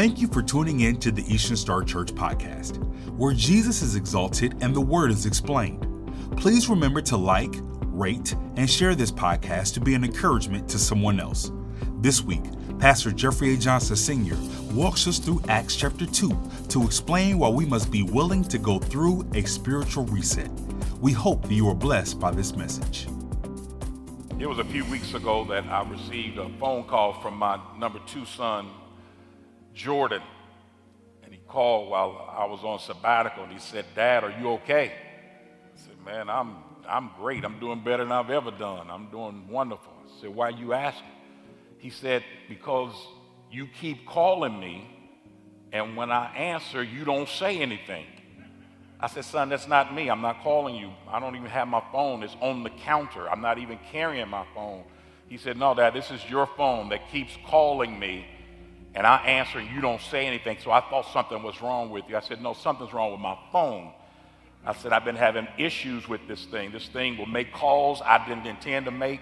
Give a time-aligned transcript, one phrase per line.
[0.00, 2.78] Thank you for tuning in to the Eastern Star Church podcast,
[3.18, 5.86] where Jesus is exalted and the word is explained.
[6.38, 11.20] Please remember to like, rate, and share this podcast to be an encouragement to someone
[11.20, 11.52] else.
[11.98, 12.40] This week,
[12.78, 13.58] Pastor Jeffrey A.
[13.58, 14.36] Johnson Sr.
[14.72, 18.78] walks us through Acts chapter 2 to explain why we must be willing to go
[18.78, 20.50] through a spiritual reset.
[21.02, 23.06] We hope that you are blessed by this message.
[24.38, 28.00] It was a few weeks ago that I received a phone call from my number
[28.06, 28.70] two son,
[29.74, 30.22] Jordan.
[31.22, 34.92] And he called while I was on sabbatical and he said, Dad, are you okay?
[34.92, 36.56] I said, Man, I'm,
[36.88, 37.44] I'm great.
[37.44, 38.90] I'm doing better than I've ever done.
[38.90, 39.92] I'm doing wonderful.
[40.04, 41.06] I said, Why are you asking?
[41.78, 42.94] He said, Because
[43.50, 44.88] you keep calling me,
[45.72, 48.06] and when I answer, you don't say anything.
[48.98, 50.10] I said, Son, that's not me.
[50.10, 50.90] I'm not calling you.
[51.08, 52.22] I don't even have my phone.
[52.22, 53.30] It's on the counter.
[53.30, 54.84] I'm not even carrying my phone.
[55.28, 58.26] He said, No, Dad, this is your phone that keeps calling me
[58.94, 60.58] and I answer and you don't say anything.
[60.62, 62.16] So I thought something was wrong with you.
[62.16, 63.92] I said, No, something's wrong with my phone.
[64.64, 66.70] I said, I've been having issues with this thing.
[66.70, 69.20] This thing will make calls I didn't intend to make.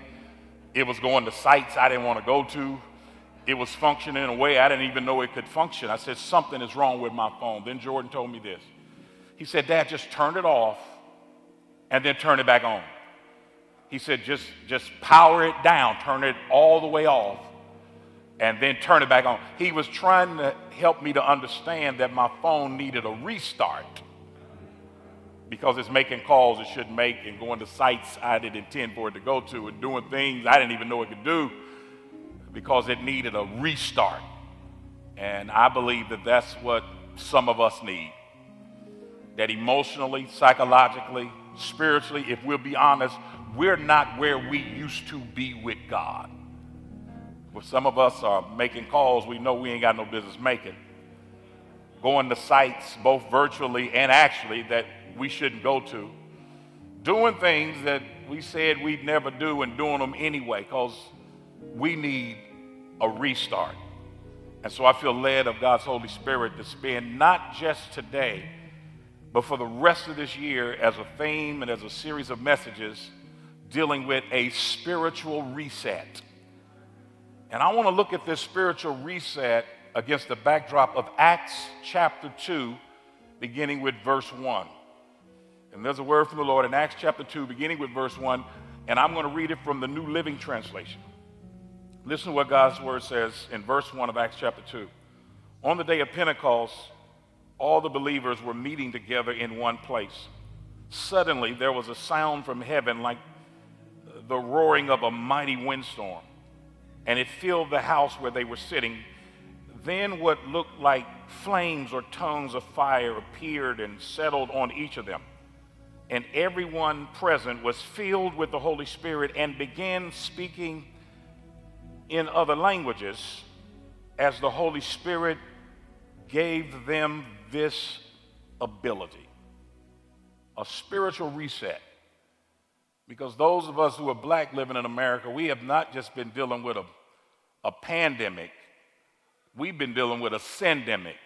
[0.74, 2.78] It was going to sites I didn't want to go to.
[3.46, 5.90] It was functioning in a way I didn't even know it could function.
[5.90, 7.62] I said, Something is wrong with my phone.
[7.64, 8.60] Then Jordan told me this.
[9.36, 10.78] He said, Dad, just turn it off
[11.90, 12.82] and then turn it back on.
[13.88, 17.38] He said, just, just power it down, turn it all the way off
[18.40, 19.40] and then turn it back on.
[19.58, 24.02] He was trying to help me to understand that my phone needed a restart
[25.48, 29.08] because it's making calls it shouldn't make and going to sites I didn't intend for
[29.08, 31.50] it to go to and doing things I didn't even know it could do
[32.52, 34.20] because it needed a restart.
[35.16, 36.84] And I believe that that's what
[37.16, 38.12] some of us need.
[39.36, 43.16] That emotionally, psychologically, spiritually, if we'll be honest,
[43.56, 46.30] we're not where we used to be with God
[47.60, 50.74] some of us are making calls we know we ain't got no business making.
[52.02, 56.10] Going to sites, both virtually and actually, that we shouldn't go to.
[57.02, 60.94] Doing things that we said we'd never do and doing them anyway because
[61.74, 62.36] we need
[63.00, 63.74] a restart.
[64.62, 68.48] And so I feel led of God's Holy Spirit to spend not just today,
[69.32, 72.40] but for the rest of this year as a theme and as a series of
[72.40, 73.10] messages
[73.70, 76.22] dealing with a spiritual reset.
[77.50, 79.64] And I want to look at this spiritual reset
[79.94, 82.76] against the backdrop of Acts chapter 2,
[83.40, 84.66] beginning with verse 1.
[85.72, 88.44] And there's a word from the Lord in Acts chapter 2, beginning with verse 1,
[88.86, 91.00] and I'm going to read it from the New Living Translation.
[92.04, 94.86] Listen to what God's word says in verse 1 of Acts chapter 2.
[95.64, 96.74] On the day of Pentecost,
[97.56, 100.28] all the believers were meeting together in one place.
[100.90, 103.18] Suddenly, there was a sound from heaven like
[104.28, 106.22] the roaring of a mighty windstorm
[107.08, 108.98] and it filled the house where they were sitting.
[109.82, 111.06] Then what looked like
[111.42, 115.22] flames or tongues of fire appeared and settled on each of them.
[116.10, 120.84] And everyone present was filled with the Holy Spirit and began speaking
[122.10, 123.42] in other languages
[124.18, 125.38] as the Holy Spirit
[126.28, 128.00] gave them this
[128.60, 129.26] ability
[130.58, 131.80] a spiritual reset.
[133.06, 136.28] Because those of us who are black living in America, we have not just been
[136.30, 136.84] dealing with a
[137.64, 138.50] a pandemic,
[139.56, 141.16] we've been dealing with a syndemic.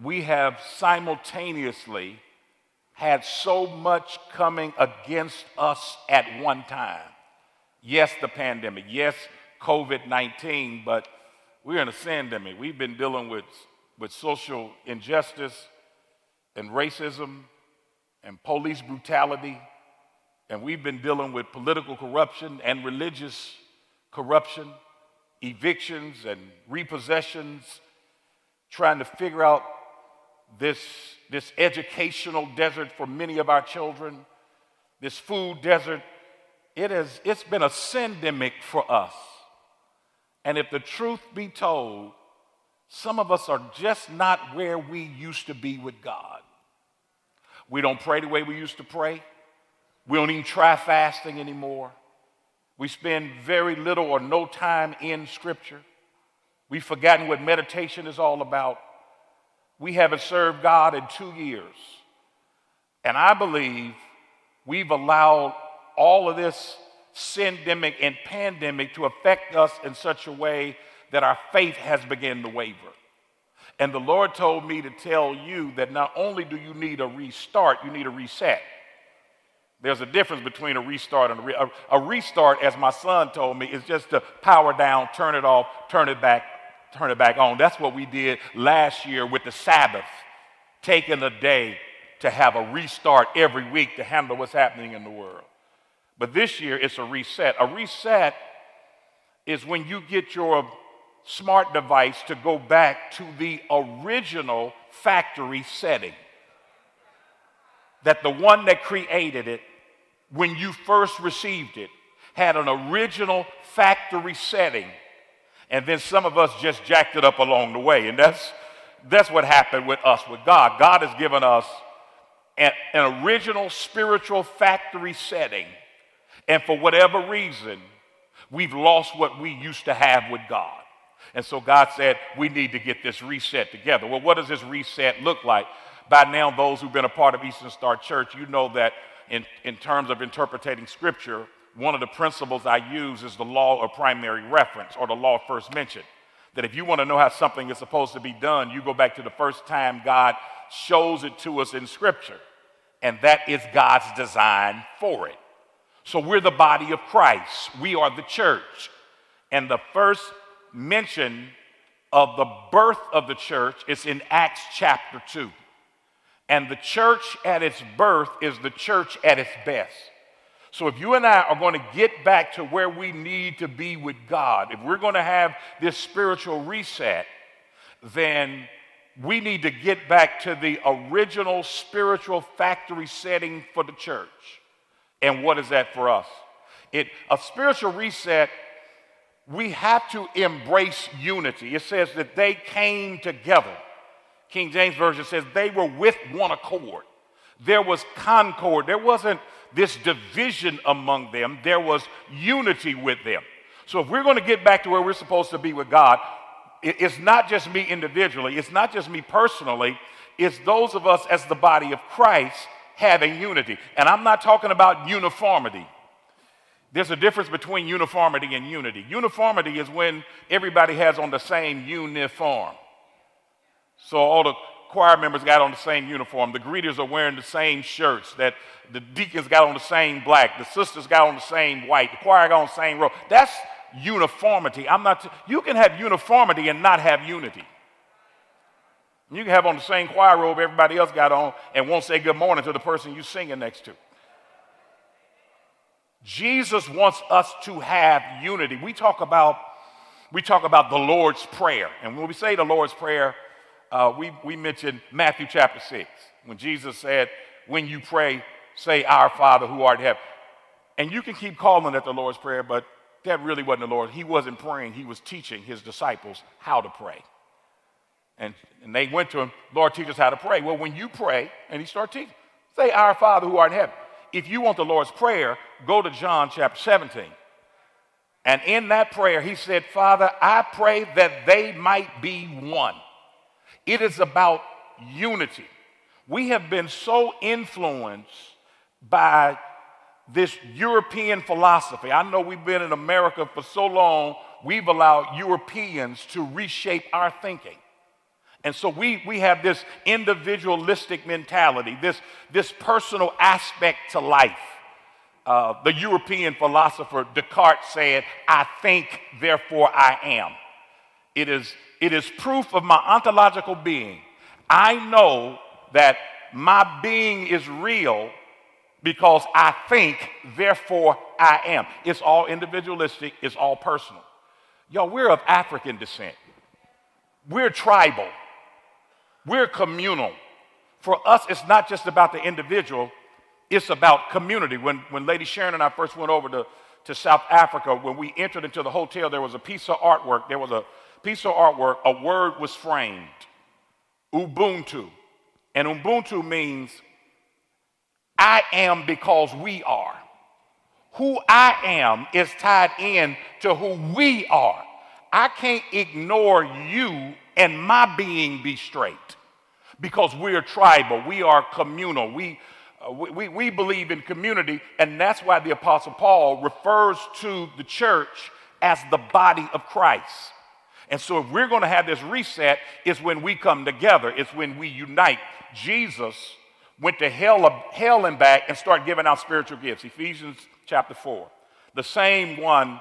[0.00, 2.20] We have simultaneously
[2.92, 7.08] had so much coming against us at one time.
[7.82, 8.86] Yes, the pandemic.
[8.88, 9.14] Yes,
[9.60, 11.06] COVID 19, but
[11.64, 12.58] we're in a syndemic.
[12.58, 13.44] We've been dealing with,
[13.98, 15.66] with social injustice
[16.54, 17.42] and racism
[18.24, 19.60] and police brutality,
[20.48, 23.52] and we've been dealing with political corruption and religious
[24.16, 24.66] corruption,
[25.42, 27.62] evictions and repossessions,
[28.70, 29.62] trying to figure out
[30.58, 30.78] this,
[31.30, 34.24] this educational desert for many of our children,
[35.02, 36.00] this food desert.
[36.74, 39.12] It has, it's been a syndemic for us.
[40.46, 42.12] And if the truth be told,
[42.88, 46.40] some of us are just not where we used to be with God.
[47.68, 49.22] We don't pray the way we used to pray.
[50.08, 51.92] We don't even try fasting anymore.
[52.78, 55.80] We spend very little or no time in Scripture.
[56.68, 58.78] We've forgotten what meditation is all about.
[59.78, 61.74] We haven't served God in two years.
[63.04, 63.94] And I believe
[64.66, 65.54] we've allowed
[65.96, 66.76] all of this
[67.14, 70.76] syndemic and pandemic to affect us in such a way
[71.12, 72.76] that our faith has begun to waver.
[73.78, 77.06] And the Lord told me to tell you that not only do you need a
[77.06, 78.60] restart, you need a reset.
[79.82, 83.32] There's a difference between a restart and a, re- a, a restart, as my son
[83.32, 86.44] told me, is just to power down, turn it off, turn it back,
[86.94, 87.58] turn it back on.
[87.58, 90.04] That's what we did last year with the Sabbath,
[90.82, 91.78] taking a day
[92.20, 95.44] to have a restart every week to handle what's happening in the world.
[96.18, 97.56] But this year, it's a reset.
[97.60, 98.34] A reset
[99.44, 100.66] is when you get your
[101.24, 106.14] smart device to go back to the original factory setting.
[108.06, 109.60] That the one that created it,
[110.30, 111.90] when you first received it,
[112.34, 113.44] had an original
[113.74, 114.86] factory setting.
[115.70, 118.08] And then some of us just jacked it up along the way.
[118.08, 118.52] And that's,
[119.08, 120.78] that's what happened with us, with God.
[120.78, 121.66] God has given us
[122.56, 125.66] an, an original spiritual factory setting.
[126.46, 127.80] And for whatever reason,
[128.52, 130.80] we've lost what we used to have with God.
[131.34, 134.06] And so God said, we need to get this reset together.
[134.06, 135.66] Well, what does this reset look like?
[136.08, 138.92] By now, those who've been a part of Eastern Star Church, you know that
[139.28, 143.82] in, in terms of interpreting scripture, one of the principles I use is the law
[143.82, 146.02] of primary reference or the law first mention.
[146.54, 148.94] That if you want to know how something is supposed to be done, you go
[148.94, 150.36] back to the first time God
[150.70, 152.40] shows it to us in scripture.
[153.02, 155.36] And that is God's design for it.
[156.04, 157.70] So we're the body of Christ.
[157.80, 158.90] We are the church.
[159.52, 160.22] And the first
[160.72, 161.48] mention
[162.12, 165.50] of the birth of the church is in Acts chapter 2.
[166.48, 169.92] And the church at its birth is the church at its best.
[170.70, 173.68] So if you and I are going to get back to where we need to
[173.68, 177.26] be with God, if we're going to have this spiritual reset,
[178.14, 178.68] then
[179.22, 184.28] we need to get back to the original spiritual factory setting for the church.
[185.22, 186.26] And what is that for us?
[186.92, 188.50] It, a spiritual reset,
[189.48, 191.74] we have to embrace unity.
[191.74, 193.74] It says that they came together.
[194.50, 197.04] King James Version says they were with one accord.
[197.64, 198.86] There was concord.
[198.86, 199.40] There wasn't
[199.74, 202.02] this division among them, there was
[202.32, 203.42] unity with them.
[203.84, 206.18] So if we're going to get back to where we're supposed to be with God,
[206.82, 209.98] it's not just me individually, it's not just me personally,
[210.38, 212.56] it's those of us as the body of Christ
[212.96, 213.78] having unity.
[213.96, 215.86] And I'm not talking about uniformity.
[216.92, 219.04] There's a difference between uniformity and unity.
[219.08, 222.74] Uniformity is when everybody has on the same uniform.
[223.98, 224.54] So all the
[224.90, 226.52] choir members got on the same uniform.
[226.52, 228.32] The greeters are wearing the same shirts.
[228.34, 228.54] That
[228.92, 230.58] the deacons got on the same black.
[230.58, 232.10] The sisters got on the same white.
[232.12, 233.12] The choir got on the same robe.
[233.28, 233.52] That's
[234.00, 234.88] uniformity.
[234.88, 235.22] I'm not.
[235.22, 237.64] T- you can have uniformity and not have unity.
[239.30, 242.20] You can have on the same choir robe everybody else got on and won't say
[242.20, 243.92] good morning to the person you're singing next to.
[246.22, 248.78] Jesus wants us to have unity.
[248.82, 249.58] We talk about
[250.32, 253.34] we talk about the Lord's prayer, and when we say the Lord's prayer,
[253.90, 256.08] uh, we, we mentioned Matthew chapter 6,
[256.44, 257.28] when Jesus said,
[257.66, 258.42] When you pray,
[258.74, 260.22] say, Our Father who art in heaven.
[260.98, 262.84] And you can keep calling it the Lord's Prayer, but
[263.24, 264.10] that really wasn't the Lord.
[264.10, 267.22] He wasn't praying, he was teaching his disciples how to pray.
[268.38, 270.60] And, and they went to him, Lord, teach us how to pray.
[270.60, 272.34] Well, when you pray, and he started teaching,
[272.76, 273.94] say, Our Father who art in heaven.
[274.32, 275.56] If you want the Lord's Prayer,
[275.86, 277.24] go to John chapter 17.
[278.44, 282.94] And in that prayer, he said, Father, I pray that they might be one
[283.86, 284.62] it is about
[285.12, 285.64] unity.
[286.28, 288.30] We have been so influenced
[289.08, 289.58] by
[290.32, 292.10] this European philosophy.
[292.10, 297.32] I know we've been in America for so long, we've allowed Europeans to reshape our
[297.42, 297.76] thinking.
[298.64, 302.20] And so we, we have this individualistic mentality, this,
[302.52, 304.58] this personal aspect to life.
[305.46, 310.50] Uh, the European philosopher Descartes said, I think, therefore I am.
[311.36, 314.18] It is it is proof of my ontological being.
[314.68, 315.58] I know
[315.92, 316.16] that
[316.52, 318.30] my being is real
[319.02, 320.18] because I think,
[320.56, 321.86] therefore I am.
[322.04, 324.22] It's all individualistic, it's all personal.
[324.90, 326.34] Y'all, we're of African descent.
[327.48, 328.28] We're tribal.
[329.46, 330.32] We're communal.
[331.00, 333.10] For us, it's not just about the individual,
[333.70, 334.76] it's about community.
[334.76, 336.66] When, when Lady Sharon and I first went over to,
[337.04, 340.48] to South Africa, when we entered into the hotel, there was a piece of artwork,
[340.48, 340.84] there was a
[341.22, 343.28] piece of artwork, a word was framed
[344.34, 345.10] Ubuntu.
[345.74, 346.90] And Ubuntu means
[348.38, 350.16] I am because we are.
[351.14, 354.82] Who I am is tied in to who we are.
[355.32, 359.16] I can't ignore you and my being be straight
[360.00, 362.60] because we're tribal, we are communal, we,
[363.06, 367.84] uh, we, we believe in community, and that's why the Apostle Paul refers to the
[367.84, 368.50] church
[368.82, 370.52] as the body of Christ.
[371.08, 374.52] And so, if we're going to have this reset, it's when we come together, it's
[374.52, 375.38] when we unite.
[375.74, 376.34] Jesus
[377.00, 380.04] went to hell, hell and back and started giving out spiritual gifts.
[380.04, 381.48] Ephesians chapter 4.
[381.94, 383.00] The same one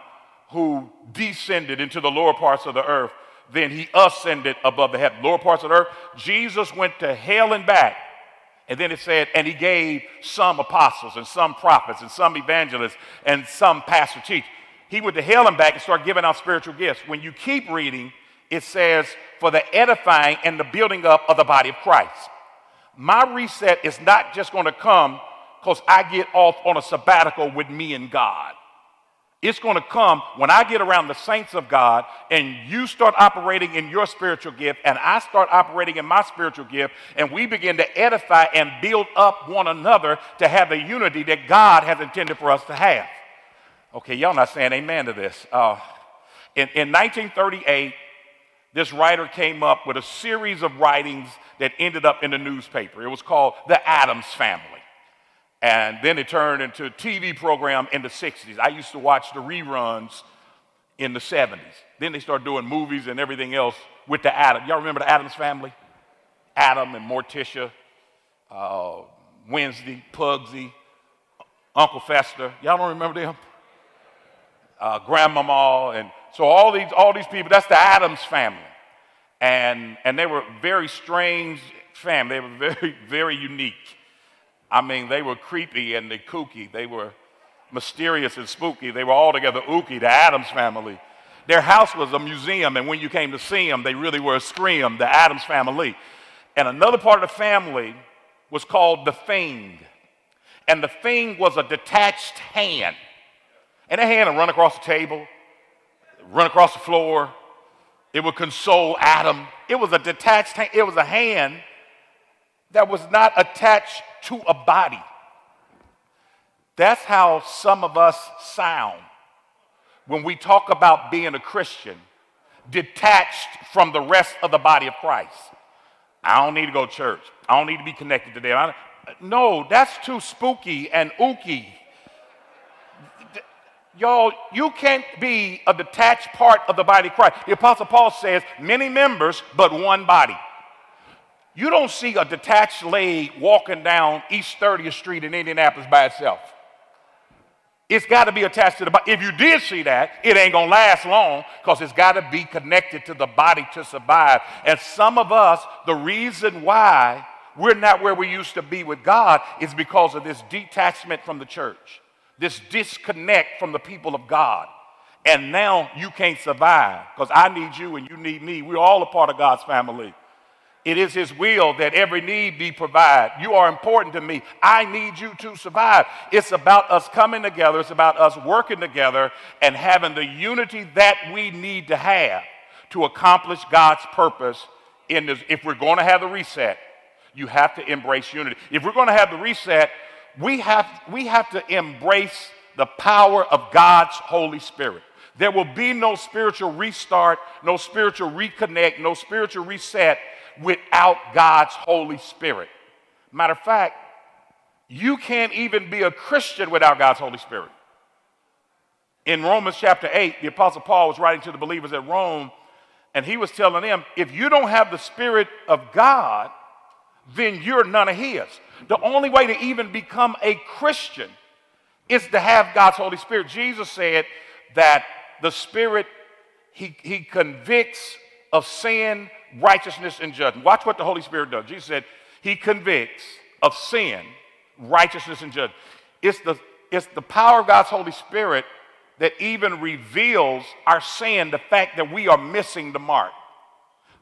[0.52, 3.12] who descended into the lower parts of the earth
[3.52, 5.88] then he ascended above the heaven, lower parts of the earth.
[6.18, 7.98] Jesus went to hell and back.
[8.68, 12.96] And then it said, and he gave some apostles and some prophets and some evangelists
[13.26, 14.44] and some pastor teach.
[14.90, 17.02] He went to hell and back and started giving out spiritual gifts.
[17.08, 18.14] When you keep reading,
[18.50, 19.08] it says,
[19.40, 22.30] for the edifying and the building up of the body of Christ.
[22.98, 25.20] My reset is not just going to come
[25.60, 28.54] because I get off on a sabbatical with me and God.
[29.42, 33.14] It's going to come when I get around the saints of God and you start
[33.18, 37.46] operating in your spiritual gift and I start operating in my spiritual gift and we
[37.46, 42.00] begin to edify and build up one another to have the unity that God has
[42.00, 43.06] intended for us to have.
[43.96, 45.48] Okay, y'all not saying amen to this.
[45.54, 45.80] Uh,
[46.54, 47.94] in, in 1938,
[48.74, 53.02] this writer came up with a series of writings that ended up in the newspaper.
[53.04, 54.66] It was called The Addams Family.
[55.62, 58.60] And then it turned into a TV program in the 60s.
[58.60, 60.24] I used to watch the reruns
[60.98, 61.60] in the 70s.
[62.02, 63.76] Then they started doing movies and everything else
[64.10, 64.68] with the Addams.
[64.68, 65.74] Y'all remember the Addams family?
[66.58, 67.72] Adam and Morticia,
[68.52, 69.04] uh,
[69.50, 70.74] Wednesday, Pugsy,
[71.74, 72.54] Uncle Fester.
[72.62, 73.38] Y'all don't remember them?
[74.80, 77.50] Uh, Grandmama, and so all these all these people.
[77.50, 78.60] That's the Addams family,
[79.40, 81.62] and and they were very strange
[81.94, 82.36] family.
[82.36, 83.98] They were very very unique.
[84.70, 86.72] I mean, they were creepy and they kooky.
[86.72, 87.14] They were
[87.72, 88.92] mysterious and spooky.
[88.92, 91.00] They were all together ooky, the Addams family.
[91.48, 94.36] Their house was a museum, and when you came to see them, they really were
[94.36, 95.96] a scream, the Addams family.
[96.56, 97.96] And another part of the family
[98.50, 99.80] was called the Thing.
[100.68, 102.96] And the Thing was a detached hand.
[103.90, 105.28] And that hand would run across the table,
[106.32, 107.32] run across the floor.
[108.14, 109.48] It would console Adam.
[109.70, 110.70] It was a detached hand.
[110.74, 111.62] It was a hand
[112.72, 115.02] that was not attached to a body.
[116.76, 119.00] That's how some of us sound
[120.08, 121.98] when we talk about being a Christian,
[122.70, 125.34] detached from the rest of the body of Christ.
[126.24, 127.22] I don't need to go to church.
[127.48, 128.74] I don't need to be connected to them.
[129.22, 131.68] no, that's too spooky and ooky.
[133.98, 137.36] Y'all, you can't be a detached part of the body of Christ.
[137.46, 140.38] The Apostle Paul says, many members, but one body.
[141.56, 146.40] You don't see a detached leg walking down East 30th Street in Indianapolis by itself.
[147.88, 149.12] It's got to be attached to the body.
[149.12, 152.28] If you did see that, it ain't going to last long because it's got to
[152.32, 154.42] be connected to the body to survive.
[154.66, 157.26] And some of us, the reason why
[157.56, 161.40] we're not where we used to be with God is because of this detachment from
[161.40, 162.02] the church,
[162.40, 164.68] this disconnect from the people of God.
[165.26, 168.62] And now you can't survive because I need you and you need me.
[168.62, 170.14] We're all a part of God's family.
[170.86, 173.42] It is His will that every need be provided.
[173.42, 174.44] You are important to me.
[174.62, 176.06] I need you to survive.
[176.32, 179.32] It's about us coming together, it's about us working together
[179.64, 182.44] and having the unity that we need to have
[182.92, 184.64] to accomplish God's purpose
[185.10, 185.40] in this.
[185.50, 186.78] If we're going to have the reset,
[187.34, 188.56] you have to embrace unity.
[188.70, 189.90] If we're going to have the reset,
[190.40, 195.04] we have, we have to embrace the power of God's Holy Spirit.
[195.38, 200.18] There will be no spiritual restart, no spiritual reconnect, no spiritual reset
[200.62, 202.70] without God's Holy Spirit.
[203.32, 203.96] Matter of fact,
[204.88, 207.72] you can't even be a Christian without God's Holy Spirit.
[209.26, 212.52] In Romans chapter 8, the Apostle Paul was writing to the believers at Rome,
[213.14, 216.52] and he was telling them if you don't have the Spirit of God,
[217.34, 218.46] then you're none of His.
[218.88, 221.30] The only way to even become a Christian
[222.08, 223.48] is to have God's Holy Spirit.
[223.48, 224.26] Jesus said
[224.76, 225.06] that
[225.42, 226.06] the Spirit,
[226.74, 228.18] He, he convicts
[228.54, 229.30] of sin,
[229.60, 230.66] righteousness, and judgment.
[230.66, 231.66] Watch what the Holy Spirit does.
[231.66, 232.06] Jesus said,
[232.42, 233.24] He convicts
[233.62, 234.24] of sin,
[234.80, 235.80] righteousness, and judgment.
[236.22, 236.56] It's the,
[236.92, 238.66] it's the power of God's Holy Spirit
[239.20, 243.32] that even reveals our sin, the fact that we are missing the mark.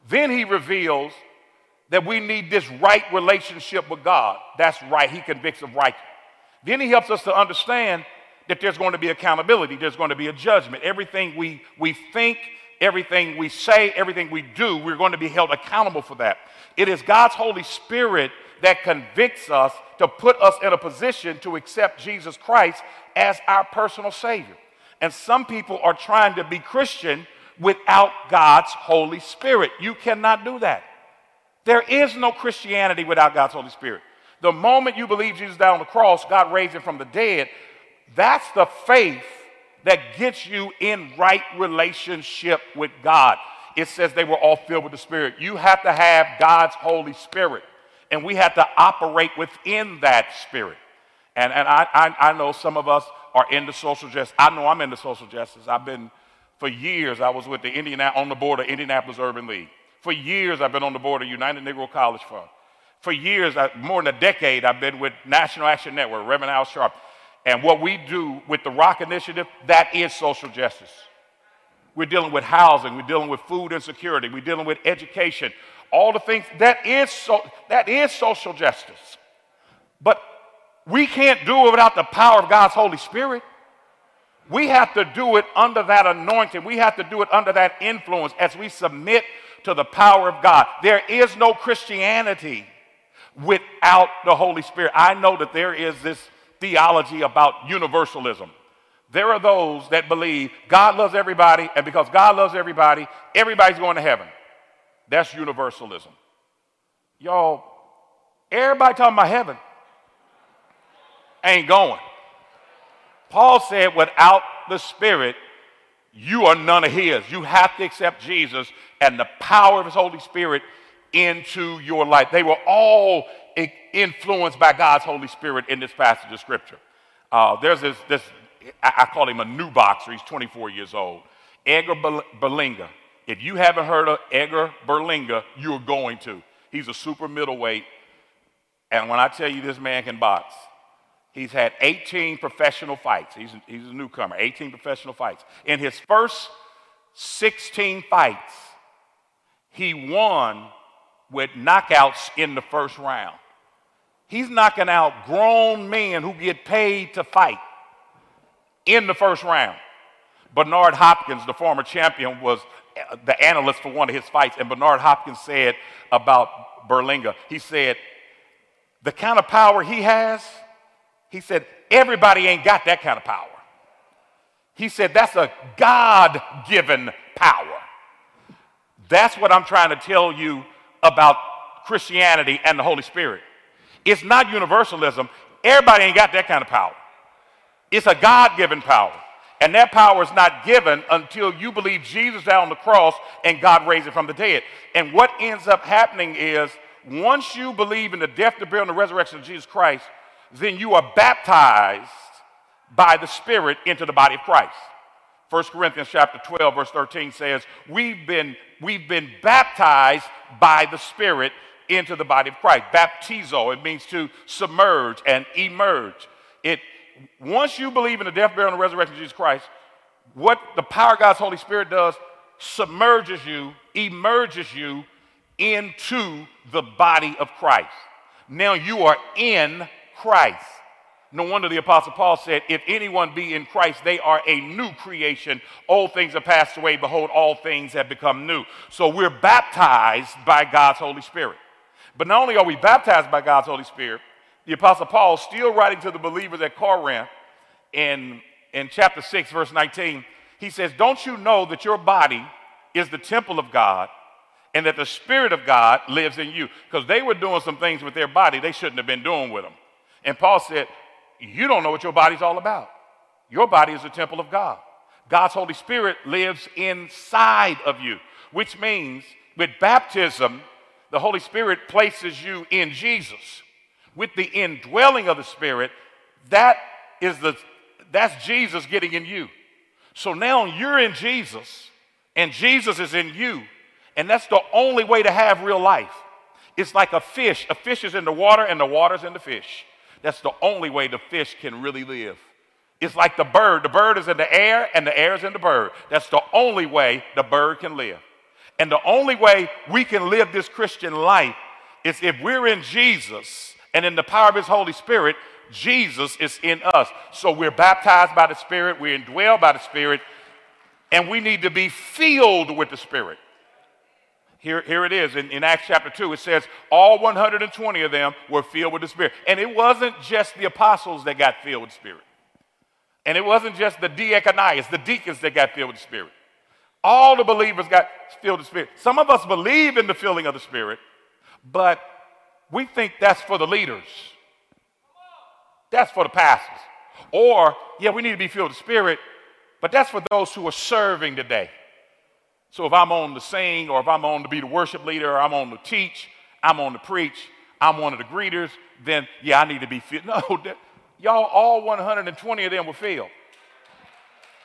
[0.08, 1.12] Then He reveals
[1.90, 4.38] that we need this right relationship with God.
[4.58, 5.10] That's right.
[5.10, 5.94] He convicts of right.
[6.64, 8.04] Then He helps us to understand
[8.48, 10.82] that there's going to be accountability, there's going to be a judgment.
[10.82, 12.38] Everything we, we think,
[12.80, 16.38] everything we say, everything we do, we're going to be held accountable for that.
[16.76, 18.30] It is God's Holy Spirit
[18.62, 22.82] that convicts us to put us in a position to accept Jesus Christ
[23.16, 24.56] as our personal Savior.
[25.00, 27.26] And some people are trying to be Christian
[27.58, 29.70] without God's Holy Spirit.
[29.80, 30.82] You cannot do that.
[31.64, 34.02] There is no Christianity without God's Holy Spirit.
[34.40, 37.48] The moment you believe Jesus died on the cross, God raised him from the dead,
[38.14, 39.24] that's the faith
[39.84, 43.38] that gets you in right relationship with God.
[43.76, 45.34] It says they were all filled with the Spirit.
[45.40, 47.62] You have to have God's Holy Spirit,
[48.10, 50.76] and we have to operate within that Spirit.
[51.34, 53.04] And, and I, I, I know some of us
[53.34, 54.34] are into social justice.
[54.38, 55.66] I know I'm into social justice.
[55.66, 56.10] I've been
[56.58, 59.68] For years, I was with the Indiana, on the board of Indianapolis Urban League.
[60.04, 62.46] For years, I've been on the board of United Negro College Fund.
[63.00, 66.92] For years, more than a decade, I've been with National Action Network, Reverend Al Sharp.
[67.46, 70.90] And what we do with the Rock Initiative, that is social justice.
[71.94, 75.54] We're dealing with housing, we're dealing with food insecurity, we're dealing with education,
[75.90, 79.16] all the things that is so that is social justice.
[80.02, 80.20] But
[80.86, 83.42] we can't do it without the power of God's Holy Spirit.
[84.50, 86.62] We have to do it under that anointing.
[86.62, 89.24] We have to do it under that influence as we submit
[89.64, 90.66] to the power of God.
[90.82, 92.66] There is no Christianity
[93.42, 94.92] without the Holy Spirit.
[94.94, 96.18] I know that there is this
[96.60, 98.50] theology about universalism.
[99.10, 103.96] There are those that believe God loves everybody, and because God loves everybody, everybody's going
[103.96, 104.26] to heaven.
[105.08, 106.12] That's universalism.
[107.18, 107.64] Y'all,
[108.50, 109.56] everybody talking about heaven
[111.44, 112.00] ain't going.
[113.30, 115.36] Paul said, without the Spirit,
[116.12, 117.22] you are none of His.
[117.30, 118.70] You have to accept Jesus
[119.04, 120.62] and the power of His Holy Spirit
[121.12, 122.28] into your life.
[122.32, 123.26] They were all
[123.92, 126.78] influenced by God's Holy Spirit in this passage of Scripture.
[127.30, 128.22] Uh, there's this, this,
[128.82, 130.12] I call him a new boxer.
[130.12, 131.22] He's 24 years old.
[131.64, 132.88] Edgar Berlanga.
[133.26, 136.42] If you haven't heard of Edgar Berlanga, you're going to.
[136.70, 137.84] He's a super middleweight.
[138.90, 140.54] And when I tell you this man can box,
[141.32, 143.34] he's had 18 professional fights.
[143.34, 145.44] He's, he's a newcomer, 18 professional fights.
[145.64, 146.50] In his first
[147.14, 148.52] 16 fights,
[149.74, 150.68] he won
[151.30, 153.36] with knockouts in the first round.
[154.28, 157.58] He's knocking out grown men who get paid to fight
[158.86, 159.76] in the first round.
[160.54, 162.60] Bernard Hopkins, the former champion, was
[163.10, 165.74] uh, the analyst for one of his fights, and Bernard Hopkins said
[166.12, 166.48] about
[166.88, 167.96] Berlanga, he said,
[169.02, 170.42] the kind of power he has,
[171.30, 173.48] he said, everybody ain't got that kind of power.
[174.74, 177.73] He said, that's a God given power.
[179.08, 180.64] That's what I'm trying to tell you
[181.02, 181.36] about
[181.86, 183.42] Christianity and the Holy Spirit.
[184.04, 185.28] It's not universalism.
[185.62, 186.94] Everybody ain't got that kind of power.
[187.90, 189.12] It's a God given power.
[189.60, 193.14] And that power is not given until you believe Jesus died on the cross
[193.44, 194.62] and God raised it from the dead.
[194.94, 196.70] And what ends up happening is
[197.08, 200.04] once you believe in the death, the burial, and the resurrection of Jesus Christ,
[200.52, 202.10] then you are baptized
[202.94, 204.76] by the Spirit into the body of Christ.
[205.50, 210.26] 1 Corinthians chapter 12, verse 13 says, We've been, we've been baptized
[210.60, 211.52] by the Spirit
[211.88, 212.84] into the body of Christ.
[212.92, 216.28] Baptizo, it means to submerge and emerge.
[216.62, 216.80] It
[217.40, 219.64] once you believe in the death, burial, and resurrection of Jesus Christ,
[220.34, 222.14] what the power of God's Holy Spirit does
[222.58, 225.04] submerges you, emerges you
[225.58, 227.94] into the body of Christ.
[228.48, 230.64] Now you are in Christ.
[231.34, 234.92] No wonder the Apostle Paul said, If anyone be in Christ, they are a new
[234.92, 235.60] creation.
[235.88, 236.96] Old things have passed away.
[236.96, 238.64] Behold, all things have become new.
[238.88, 241.56] So we're baptized by God's Holy Spirit.
[242.16, 244.20] But not only are we baptized by God's Holy Spirit,
[244.64, 247.28] the Apostle Paul, still writing to the believers at Corinth
[247.92, 248.40] in,
[248.72, 250.24] in chapter 6, verse 19,
[250.60, 252.46] he says, Don't you know that your body
[252.94, 254.08] is the temple of God
[254.72, 256.68] and that the Spirit of God lives in you?
[256.88, 259.64] Because they were doing some things with their body they shouldn't have been doing with
[259.64, 259.72] them.
[260.24, 260.86] And Paul said,
[261.52, 262.88] You don't know what your body's all about.
[263.50, 264.78] Your body is a temple of God.
[265.28, 268.18] God's Holy Spirit lives inside of you,
[268.52, 269.24] which means
[269.56, 270.62] with baptism,
[271.10, 273.62] the Holy Spirit places you in Jesus
[274.16, 275.90] with the indwelling of the Spirit,
[276.50, 276.76] that
[277.20, 277.56] is the
[278.12, 279.48] that's Jesus getting in you.
[280.14, 281.90] So now you're in Jesus,
[282.36, 283.62] and Jesus is in you,
[284.16, 286.12] and that's the only way to have real life.
[286.76, 287.66] It's like a fish.
[287.70, 289.84] A fish is in the water, and the water's in the fish.
[290.24, 292.38] That's the only way the fish can really live.
[292.98, 293.82] It's like the bird.
[293.82, 295.90] The bird is in the air, and the air is in the bird.
[296.08, 298.20] That's the only way the bird can live.
[298.78, 301.54] And the only way we can live this Christian life
[302.04, 305.36] is if we're in Jesus and in the power of his Holy Spirit,
[305.70, 307.08] Jesus is in us.
[307.34, 310.22] So we're baptized by the Spirit, we're indwelled by the Spirit,
[311.12, 313.36] and we need to be filled with the Spirit.
[314.64, 316.32] Here, here it is in, in Acts chapter 2.
[316.32, 319.32] It says, All 120 of them were filled with the Spirit.
[319.46, 322.22] And it wasn't just the apostles that got filled with the Spirit.
[323.26, 326.30] And it wasn't just the diakonias, the deacons that got filled with the Spirit.
[327.04, 328.08] All the believers got
[328.40, 328.88] filled with the Spirit.
[328.96, 330.98] Some of us believe in the filling of the Spirit,
[331.70, 332.00] but
[332.72, 334.06] we think that's for the leaders.
[335.90, 336.80] That's for the pastors.
[337.32, 339.18] Or, yeah, we need to be filled with the Spirit,
[339.82, 341.68] but that's for those who are serving today.
[342.74, 345.30] So if I'm on to sing, or if I'm on to be the worship leader,
[345.30, 346.26] or I'm on to teach,
[346.60, 347.48] I'm on to preach,
[347.80, 348.70] I'm one of the greeters,
[349.04, 350.24] then yeah, I need to be filled.
[350.26, 350.76] No, that,
[351.20, 353.28] y'all, all 120 of them were filled.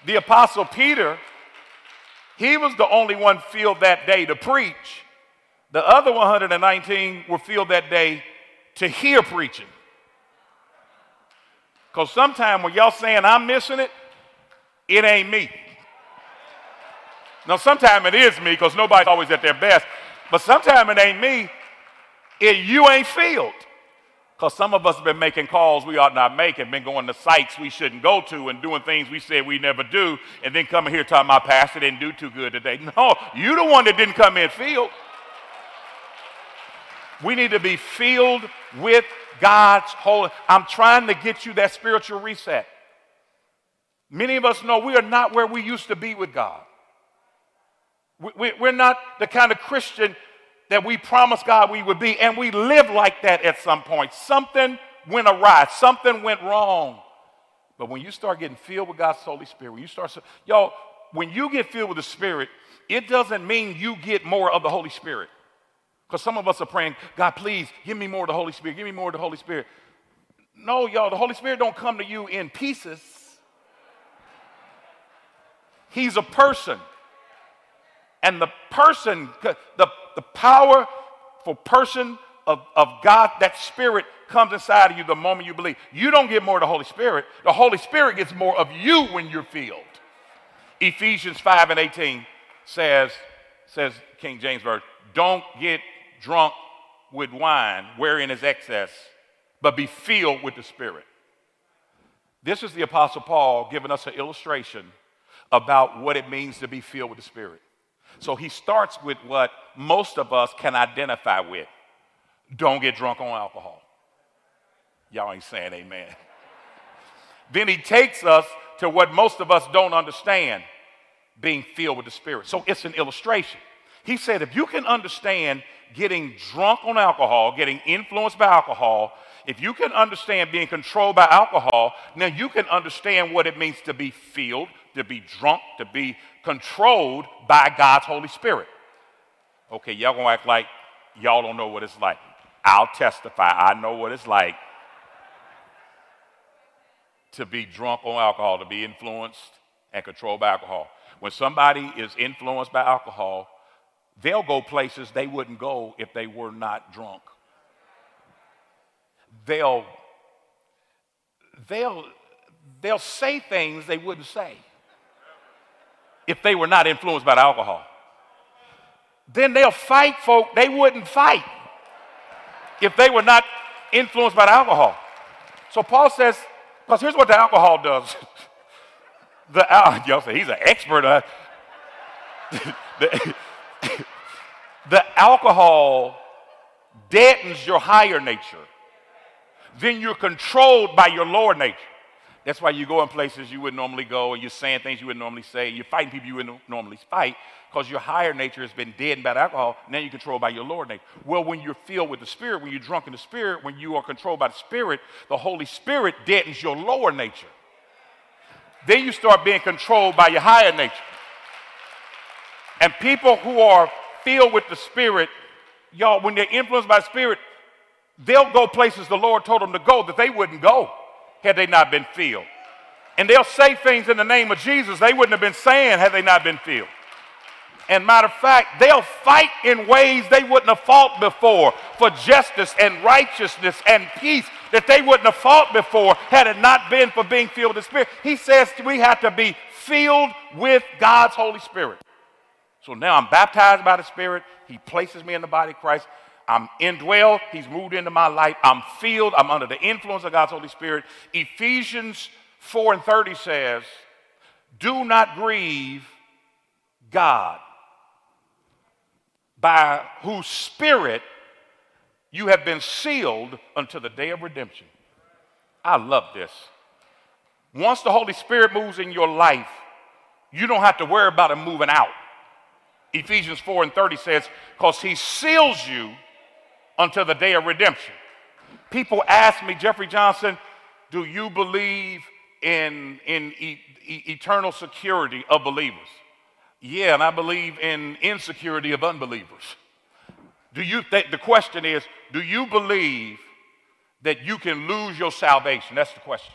[0.08, 1.20] The apostle Peter,
[2.40, 5.04] He was the only one filled that day to preach.
[5.72, 8.24] The other 119 were filled that day
[8.78, 9.68] to hear preaching.
[11.92, 13.92] Because sometimes when y'all saying I'm missing it,
[14.88, 15.52] it ain't me.
[17.48, 19.86] Now, sometimes it is me because nobody's always at their best,
[20.32, 21.50] but sometimes it ain't me.
[22.40, 23.54] It, you ain't filled.
[24.40, 27.08] Because some of us have been making calls we ought not make and been going
[27.08, 30.56] to sites we shouldn't go to and doing things we said we never do, and
[30.56, 32.80] then coming here talking my pastor didn't do too good today.
[32.96, 34.92] No, you the one that didn't come in filled.
[37.22, 38.44] We need to be filled
[38.78, 39.04] with
[39.42, 40.30] God's holy.
[40.48, 42.66] I'm trying to get you that spiritual reset.
[44.10, 46.62] Many of us know we are not where we used to be with God.
[48.20, 50.16] We're not the kind of Christian
[50.70, 54.14] that we promised God we would be, and we live like that at some point.
[54.14, 54.78] Something
[55.10, 57.00] went awry, something went wrong.
[57.78, 60.74] But when you start getting filled with God's Holy Spirit, when you start, y'all,
[61.14, 62.50] when you get filled with the Spirit,
[62.90, 65.30] it doesn't mean you get more of the Holy Spirit.
[66.08, 68.76] Because some of us are praying, God, please give me more of the Holy Spirit,
[68.76, 69.66] give me more of the Holy Spirit.
[70.56, 73.00] No, y'all, the Holy Spirit don't come to you in pieces.
[75.90, 76.80] He's a person.
[78.22, 79.58] And the person, the,
[80.16, 85.54] the powerful person of, of God, that spirit comes inside of you the moment you
[85.54, 85.78] believe.
[85.94, 87.26] You don't get more of the Holy Spirit.
[87.44, 89.84] The Holy Spirit gets more of you when you're filled.
[90.80, 92.26] Ephesians 5 and 18
[92.66, 93.12] says,
[93.68, 95.82] says King James Version, don't get
[96.22, 96.54] drunk
[97.12, 98.90] with wine, wherein is excess,
[99.62, 101.06] but be filled with the Spirit.
[102.44, 104.86] This is the Apostle Paul giving us an illustration
[105.52, 107.62] about what it means to be filled with the Spirit.
[108.18, 111.68] So he starts with what most of us can identify with
[112.56, 113.82] don't get drunk on alcohol.
[115.12, 116.08] Y'all ain't saying amen.
[117.52, 118.46] then he takes us
[118.80, 120.64] to what most of us don't understand
[121.42, 122.48] being filled with the Spirit.
[122.48, 123.60] So it's an illustration.
[124.04, 129.14] He said, if you can understand getting drunk on alcohol, getting influenced by alcohol,
[129.48, 133.78] if you can understand being controlled by alcohol, now you can understand what it means
[133.86, 134.68] to be filled,
[135.00, 138.68] to be drunk, to be controlled by God's Holy Spirit.
[139.72, 140.66] Okay, y'all gonna act like
[141.20, 142.18] y'all don't know what it's like.
[142.64, 144.56] I'll testify, I know what it's like
[147.34, 149.54] to be drunk on alcohol, to be influenced
[149.94, 150.90] and controlled by alcohol.
[151.20, 153.48] When somebody is influenced by alcohol,
[154.22, 157.22] they'll go places they wouldn't go if they were not drunk.
[159.46, 159.86] They'll
[161.68, 162.04] they'll
[162.82, 164.58] they'll say things they wouldn't say
[166.28, 167.84] if they were not influenced by the alcohol.
[169.32, 171.44] Then they'll fight folk they wouldn't fight
[172.82, 173.44] if they were not
[173.92, 174.96] influenced by the alcohol.
[175.72, 176.38] So Paul says,
[176.86, 178.16] because here's what the alcohol does.
[179.54, 179.66] the
[180.08, 181.06] y'all say he's an expert.
[181.06, 181.22] Uh,
[183.00, 183.36] the,
[184.90, 186.18] the alcohol
[187.10, 188.66] deadens your higher nature.
[189.80, 191.78] Then you're controlled by your lower nature.
[192.50, 195.06] That's why you go in places you wouldn't normally go, and you're saying things you
[195.06, 197.36] wouldn't normally say, and you're fighting people you wouldn't normally fight,
[197.70, 199.78] because your higher nature has been dead by alcohol.
[199.88, 201.04] Now you're controlled by your lower nature.
[201.26, 203.98] Well, when you're filled with the Spirit, when you're drunk in the Spirit, when you
[203.98, 207.46] are controlled by the Spirit, the Holy Spirit deadens your lower nature.
[208.88, 210.96] Then you start being controlled by your higher nature.
[212.82, 213.92] And people who are
[214.24, 215.30] filled with the Spirit,
[215.94, 217.38] y'all, when they're influenced by the Spirit,
[218.18, 220.90] they'll go places the Lord told them to go that they wouldn't go
[221.44, 222.46] had they not been filled.
[223.18, 226.14] And they'll say things in the name of Jesus they wouldn't have been saying had
[226.14, 226.88] they not been filled.
[227.90, 232.74] And matter of fact, they'll fight in ways they wouldn't have fought before for justice
[232.80, 237.24] and righteousness and peace that they wouldn't have fought before had it not been for
[237.24, 238.08] being filled with the Spirit.
[238.22, 241.98] He says we have to be filled with God's Holy Spirit.
[242.86, 244.44] So now I'm baptized by the Spirit.
[244.68, 246.08] He places me in the body of Christ.
[246.50, 247.42] I'm indwelled.
[247.52, 248.58] He's moved into my life.
[248.64, 249.36] I'm filled.
[249.38, 251.04] I'm under the influence of God's Holy Spirit.
[251.32, 253.84] Ephesians 4 and 30 says,
[254.80, 256.04] Do not grieve
[257.12, 257.60] God,
[259.62, 261.22] by whose spirit
[262.32, 264.88] you have been sealed until the day of redemption.
[265.86, 266.52] I love this.
[267.76, 269.70] Once the Holy Spirit moves in your life,
[270.52, 272.10] you don't have to worry about him moving out.
[273.14, 276.12] Ephesians 4 and 30 says, because he seals you
[277.00, 278.14] until the day of redemption.
[278.92, 280.58] People ask me, Jeffrey Johnson,
[281.10, 282.22] do you believe
[282.62, 286.08] in, in e- e- eternal security of believers?
[286.82, 289.64] Yeah, and I believe in insecurity of unbelievers.
[290.74, 293.40] Do you think the question is, do you believe
[294.22, 295.96] that you can lose your salvation?
[295.96, 296.54] That's the question.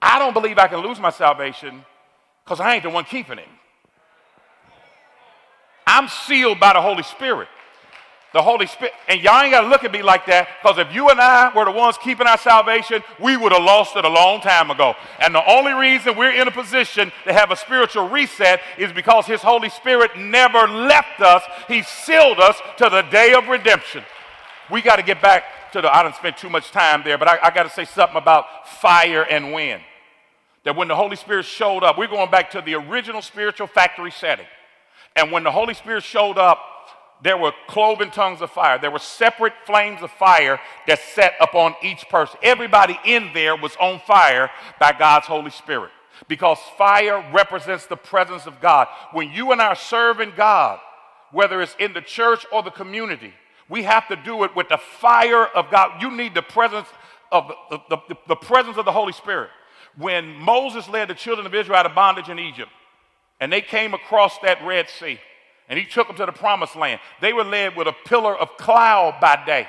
[0.00, 1.84] I don't believe I can lose my salvation
[2.44, 3.48] because I ain't the one keeping it.
[5.86, 7.48] I'm sealed by the Holy Spirit.
[8.36, 8.92] The Holy Spirit.
[9.08, 11.50] And y'all ain't got to look at me like that because if you and I
[11.56, 14.94] were the ones keeping our salvation, we would have lost it a long time ago.
[15.20, 19.24] And the only reason we're in a position to have a spiritual reset is because
[19.24, 21.44] His Holy Spirit never left us.
[21.66, 24.04] He sealed us to the day of redemption.
[24.70, 27.28] We got to get back to the, I didn't spend too much time there, but
[27.28, 29.80] I, I got to say something about fire and wind.
[30.64, 34.10] That when the Holy Spirit showed up, we're going back to the original spiritual factory
[34.10, 34.46] setting.
[35.14, 36.60] And when the Holy Spirit showed up,
[37.22, 38.78] there were cloven tongues of fire.
[38.78, 42.38] There were separate flames of fire that set upon each person.
[42.42, 45.90] Everybody in there was on fire by God's Holy Spirit
[46.28, 48.88] because fire represents the presence of God.
[49.12, 50.78] When you and I are serving God,
[51.32, 53.32] whether it's in the church or the community,
[53.68, 56.00] we have to do it with the fire of God.
[56.00, 56.88] You need the presence
[57.32, 59.50] of the, the, the, the presence of the Holy Spirit.
[59.96, 62.70] When Moses led the children of Israel out of bondage in Egypt,
[63.40, 65.18] and they came across that Red Sea,
[65.68, 67.00] and he took them to the promised land.
[67.20, 69.66] They were led with a pillar of cloud by day,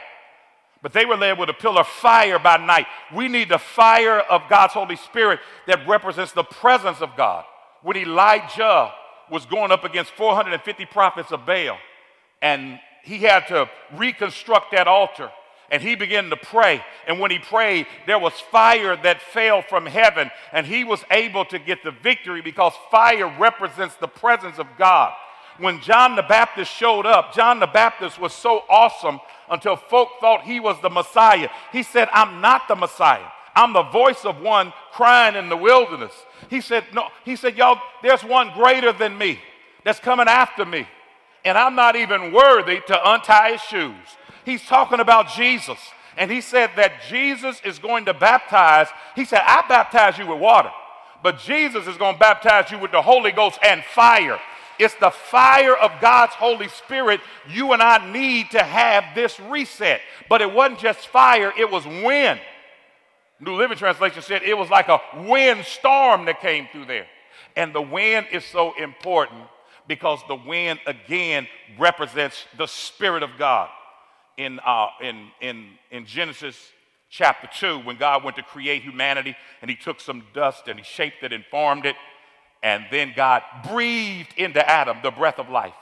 [0.82, 2.86] but they were led with a pillar of fire by night.
[3.14, 7.46] We need the fire of God's Holy Spirit that represents the presence of God.
[7.82, 8.92] When Elijah
[9.30, 11.78] was going up against 450 prophets of Baal,
[12.42, 15.32] and he had to reconstruct that altar
[15.70, 16.84] and he began to pray.
[17.08, 21.46] And when he prayed, there was fire that fell from heaven, and he was able
[21.46, 25.14] to get the victory because fire represents the presence of God.
[25.60, 30.44] When John the Baptist showed up, John the Baptist was so awesome until folk thought
[30.44, 31.50] he was the Messiah.
[31.72, 33.26] He said, I'm not the Messiah.
[33.56, 36.14] I'm the voice of one crying in the wilderness.
[36.48, 39.40] He said, No, he said, Y'all, there's one greater than me
[39.84, 40.88] that's coming after me.
[41.44, 43.96] And I'm not even worthy to untie his shoes.
[44.46, 45.80] He's talking about Jesus.
[46.18, 48.88] And he said that Jesus is going to baptize.
[49.16, 50.72] He said, I baptize you with water,
[51.24, 54.40] but Jesus is going to baptize you with the Holy Ghost and fire.
[54.80, 60.02] It's the fire of God's Holy Spirit you and I need to have this reset.
[60.30, 62.40] But it wasn't just fire, it was wind.
[63.40, 67.08] New Living Translation said it was like a wind storm that came through there.
[67.56, 69.42] And the wind is so important
[69.88, 71.48] because the wind, again,
[71.80, 73.70] represents the Spirit of God
[74.38, 76.58] in, uh, in, in, in Genesis
[77.10, 80.84] chapter 2 when God went to create humanity and he took some dust and he
[80.84, 81.96] shaped it and formed it.
[82.64, 85.74] And then God breathed into Adam the breath of life.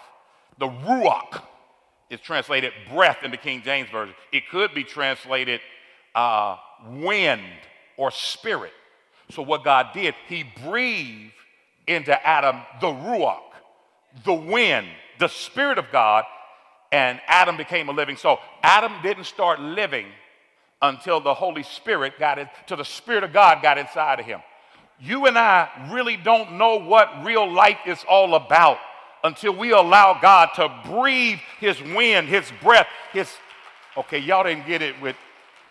[0.58, 1.42] The Ruach
[2.10, 4.16] is translated breath in the King James Version.
[4.32, 5.62] It could be translated
[6.14, 6.58] uh,
[6.88, 7.42] wind
[7.98, 8.74] or spirit.
[9.32, 11.34] So, what God did, He breathed
[11.88, 13.42] into Adam the Ruach,
[14.24, 14.88] the wind,
[15.20, 16.26] the Spirit of God,
[16.92, 18.40] and Adam became a living soul.
[18.62, 20.06] Adam didn't start living
[20.82, 24.42] until the Holy Spirit got it, till the Spirit of God got inside of him.
[25.00, 28.78] You and I really don't know what real life is all about
[29.24, 33.30] until we allow God to breathe his wind, his breath, his.
[33.98, 35.16] Okay, y'all didn't get it with,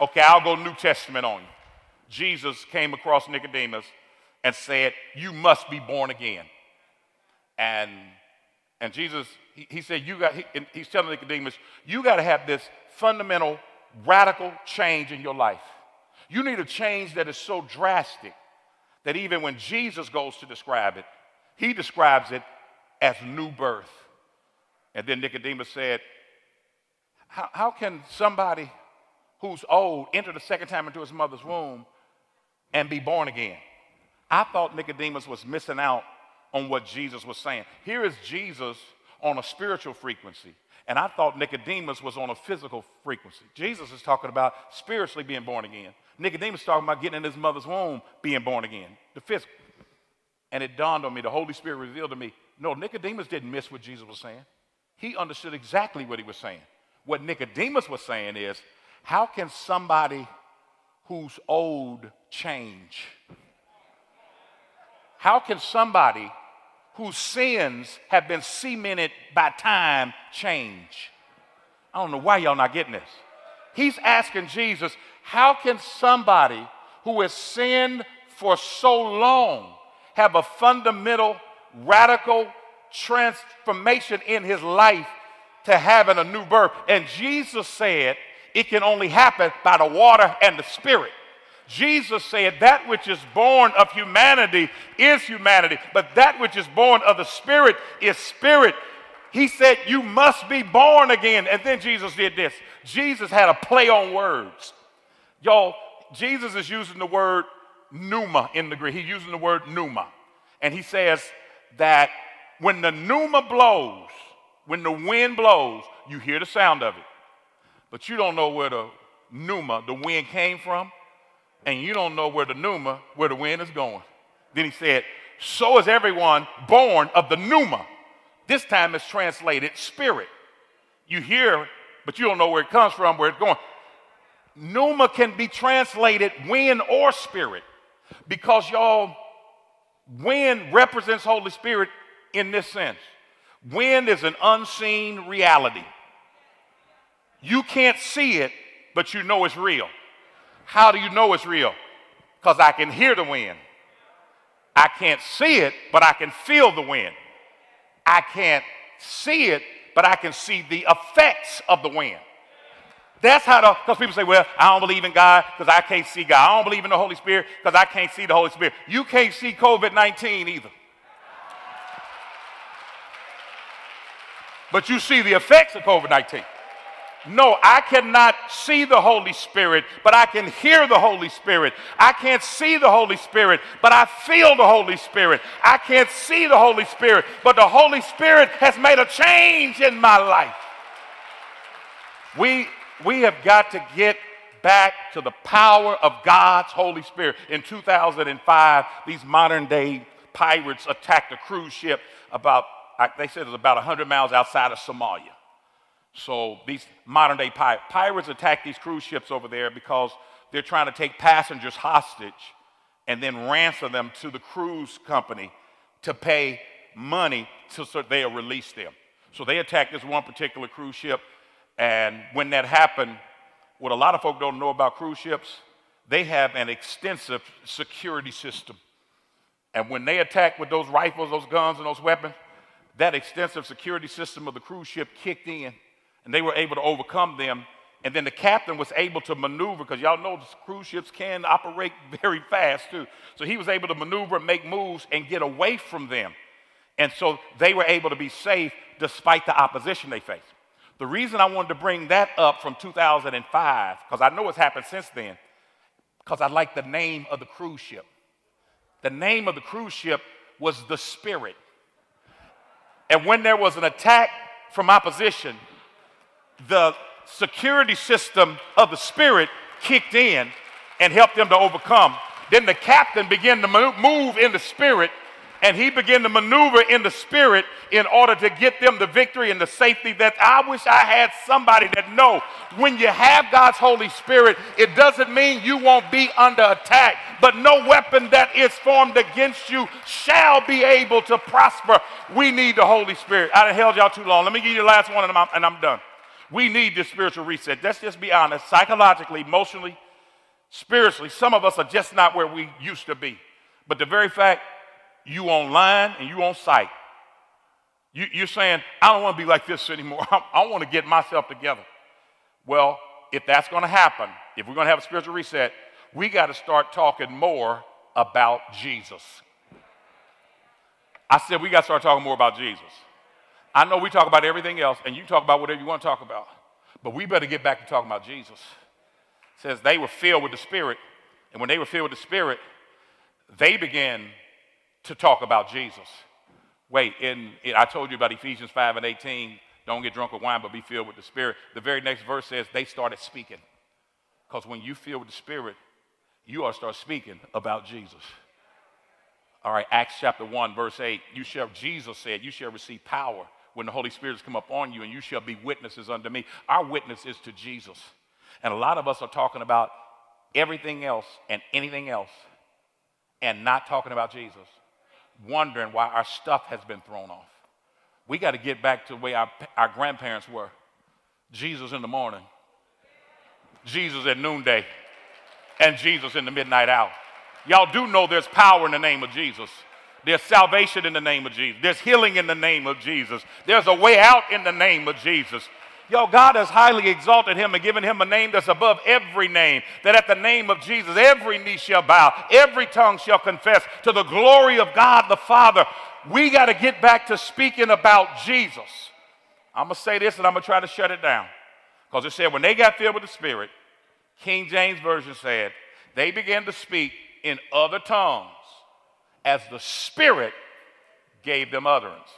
[0.01, 1.49] okay, I'll go New Testament on you.
[2.09, 3.85] Jesus came across Nicodemus
[4.43, 6.45] and said, You must be born again.
[7.59, 7.91] And,
[8.81, 11.55] and Jesus he, he said, you got, he, he's telling Nicodemus,
[11.87, 12.63] you got to have this
[12.97, 13.59] fundamental,
[14.05, 15.63] radical change in your life.
[16.29, 18.35] You need a change that is so drastic
[19.05, 21.05] that even when Jesus goes to describe it,
[21.57, 22.43] he describes it
[23.01, 23.91] as new birth.
[24.95, 26.01] And then Nicodemus said,
[27.29, 28.71] how, how can somebody
[29.41, 31.85] who's old enter the second time into his mother's womb
[32.73, 33.59] and be born again?
[34.31, 36.03] I thought Nicodemus was missing out
[36.53, 37.65] on what Jesus was saying.
[37.85, 38.77] Here is Jesus
[39.21, 40.55] on a spiritual frequency.
[40.87, 43.45] And I thought Nicodemus was on a physical frequency.
[43.55, 45.93] Jesus is talking about spiritually being born again.
[46.19, 49.53] Nicodemus talking about getting in his mother's womb, being born again, the physical.
[50.53, 53.71] And it dawned on me, the Holy Spirit revealed to me, no, Nicodemus didn't miss
[53.71, 54.45] what Jesus was saying.
[54.97, 56.61] He understood exactly what he was saying.
[57.05, 58.61] What Nicodemus was saying is,
[59.03, 60.29] how can somebody
[61.07, 63.09] who's old change?
[65.19, 66.31] How can somebody
[66.95, 71.11] whose sins have been cemented by time change.
[71.93, 73.09] I don't know why y'all not getting this.
[73.75, 76.69] He's asking Jesus, how can somebody
[77.03, 78.05] who has sinned
[78.37, 79.73] for so long
[80.15, 81.37] have a fundamental,
[81.83, 82.47] radical
[82.93, 85.09] transformation in his life
[85.65, 86.73] to having a new birth?
[86.89, 88.17] And Jesus said
[88.55, 91.11] it can only happen by the water and the spirit.
[91.67, 97.01] Jesus said, That which is born of humanity is humanity, but that which is born
[97.07, 98.75] of the Spirit is spirit.
[99.33, 101.47] He said, You must be born again.
[101.47, 102.53] And then Jesus did this.
[102.85, 104.75] Jesus had a play on words.
[105.45, 105.75] Y'all,
[106.15, 107.45] Jesus is using the word
[107.93, 108.95] pneuma in the Greek.
[108.95, 110.09] He's using the word pneuma.
[110.63, 111.23] And he says
[111.77, 112.09] that
[112.59, 114.09] when the pneuma blows,
[114.67, 117.03] When the wind blows, you hear the sound of it.
[117.91, 118.89] But you don't know where the
[119.31, 120.91] pneuma, the wind came from,
[121.67, 124.03] and you don't know where the pneuma, where the wind is going.
[124.55, 125.05] Then he said,
[125.39, 127.85] So is everyone born of the pneuma.
[128.47, 130.29] This time it's translated spirit.
[131.07, 131.69] You hear,
[132.07, 133.57] but you don't know where it comes from, where it's going.
[134.57, 137.63] Pneuma can be translated wind or spirit
[138.29, 139.15] because y'all,
[140.21, 141.89] wind represents Holy Spirit
[142.33, 142.99] in this sense.
[143.71, 145.85] Wind is an unseen reality.
[147.41, 148.53] You can't see it,
[148.95, 149.89] but you know it's real.
[150.65, 151.73] How do you know it's real?
[152.41, 153.59] Because I can hear the wind.
[154.77, 157.15] I can't see it, but I can feel the wind.
[158.07, 158.65] I can't
[158.99, 159.63] see it,
[159.95, 162.19] but I can see the effects of the wind.
[163.25, 166.07] That's how the, because people say, well, I don't believe in God because I can't
[166.07, 166.47] see God.
[166.47, 168.75] I don't believe in the Holy Spirit because I can't see the Holy Spirit.
[168.87, 170.69] You can't see COVID 19 either.
[174.71, 176.43] But you see the effects of COVID 19.
[177.29, 181.73] No, I cannot see the Holy Spirit, but I can hear the Holy Spirit.
[181.99, 185.41] I can't see the Holy Spirit, but I feel the Holy Spirit.
[185.63, 189.99] I can't see the Holy Spirit, but the Holy Spirit has made a change in
[189.99, 190.55] my life.
[192.37, 192.67] We,
[193.05, 194.17] we have got to get
[194.63, 197.37] back to the power of God's Holy Spirit.
[197.49, 202.01] In 2005, these modern day pirates attacked a cruise ship
[202.33, 202.65] about,
[203.19, 205.33] they said it was about 100 miles outside of Somalia.
[206.15, 210.11] So these modern day pirates, pirates attack these cruise ships over there because
[210.53, 212.33] they're trying to take passengers hostage
[213.07, 215.53] and then ransom them to the cruise company
[216.03, 216.61] to pay
[216.95, 218.93] money to, so they'll release them.
[219.33, 221.21] So they attacked this one particular cruise ship,
[221.79, 223.17] and when that happened,
[223.79, 225.59] what a lot of folk don't know about cruise ships,
[226.09, 228.77] they have an extensive security system.
[229.73, 232.35] And when they attack with those rifles, those guns, and those weapons,
[232.97, 235.75] that extensive security system of the cruise ship kicked in
[236.25, 237.65] and they were able to overcome them.
[238.05, 241.93] And then the captain was able to maneuver because y'all know cruise ships can operate
[242.23, 243.07] very fast too.
[243.37, 246.33] So he was able to maneuver, make moves, and get away from them.
[246.99, 250.45] And so they were able to be safe despite the opposition they faced.
[250.99, 254.87] The reason I wanted to bring that up from 2005, because I know it's happened
[254.89, 255.37] since then,
[256.19, 258.07] because I like the name of the cruise ship.
[259.03, 260.21] The name of the cruise ship
[260.59, 261.57] was the Spirit.
[263.11, 264.31] And when there was an attack
[264.73, 265.57] from opposition,
[266.69, 266.95] the
[267.27, 269.49] security system of the Spirit
[269.81, 270.49] kicked in
[271.01, 272.15] and helped them to overcome.
[272.51, 275.11] Then the captain began to move in the Spirit
[275.65, 279.51] and he began to maneuver in the spirit in order to get them the victory
[279.51, 282.43] and the safety that I wish I had somebody that know
[282.77, 287.57] when you have God's Holy Spirit, it doesn't mean you won't be under attack, but
[287.57, 291.99] no weapon that is formed against you shall be able to prosper.
[292.37, 293.51] We need the Holy Spirit.
[293.55, 294.45] I held y'all too long.
[294.45, 296.01] Let me give you the last one and I'm, and I'm done.
[296.51, 297.83] We need this spiritual reset.
[297.83, 298.69] Let's just be honest.
[298.69, 299.97] Psychologically, emotionally,
[300.69, 303.39] spiritually, some of us are just not where we used to be.
[303.89, 304.61] But the very fact
[305.25, 306.89] you online and you on site,
[308.13, 310.25] you, are saying, I don't want to be like this anymore.
[310.31, 311.85] I, I want to get myself together.
[312.67, 312.99] Well,
[313.33, 315.73] if that's going to happen, if we're going to have a spiritual reset,
[316.15, 317.83] we got to start talking more
[318.15, 319.23] about Jesus.
[321.29, 322.83] I said we got to start talking more about Jesus.
[323.75, 326.07] I know we talk about everything else, and you talk about whatever you want to
[326.07, 326.47] talk about.
[327.03, 328.53] But we better get back to talking about Jesus.
[328.53, 330.99] It says they were filled with the Spirit,
[331.53, 332.59] and when they were filled with the Spirit,
[333.59, 334.27] they began
[335.05, 336.09] to talk about Jesus.
[336.91, 339.59] Wait, in, in, I told you about Ephesians 5 and 18.
[339.87, 341.57] Don't get drunk with wine, but be filled with the Spirit.
[341.75, 343.59] The very next verse says they started speaking.
[344.49, 345.77] Because when you feel with the Spirit,
[346.47, 348.23] you to start speaking about Jesus.
[349.63, 351.21] All right, Acts chapter 1, verse 8.
[351.35, 354.93] You shall, Jesus said, you shall receive power when the Holy Spirit has come upon
[354.93, 356.45] you, and you shall be witnesses unto me.
[356.69, 357.99] Our witness is to Jesus.
[358.63, 359.91] And a lot of us are talking about
[360.55, 362.31] everything else and anything else
[363.43, 364.69] and not talking about Jesus,
[365.49, 367.49] wondering why our stuff has been thrown off.
[368.27, 370.71] We got to get back to the way our, our grandparents were
[371.53, 372.43] Jesus in the morning,
[373.85, 374.85] Jesus at noonday,
[375.79, 377.11] and Jesus in the midnight hour.
[377.67, 379.71] Y'all do know there's power in the name of Jesus.
[380.25, 381.81] There's salvation in the name of Jesus.
[381.83, 383.43] There's healing in the name of Jesus.
[383.67, 385.69] There's a way out in the name of Jesus.
[386.11, 389.83] Yo, God has highly exalted him and given him a name that's above every name.
[390.03, 394.13] That at the name of Jesus, every knee shall bow, every tongue shall confess to
[394.13, 395.87] the glory of God the Father.
[396.31, 399.11] We got to get back to speaking about Jesus.
[399.75, 401.47] I'm going to say this and I'm going to try to shut it down.
[402.11, 403.71] Because it said, when they got filled with the Spirit,
[404.41, 405.73] King James Version said,
[406.15, 408.51] they began to speak in other tongues
[409.45, 410.53] as the Spirit
[411.43, 412.29] gave them utterance.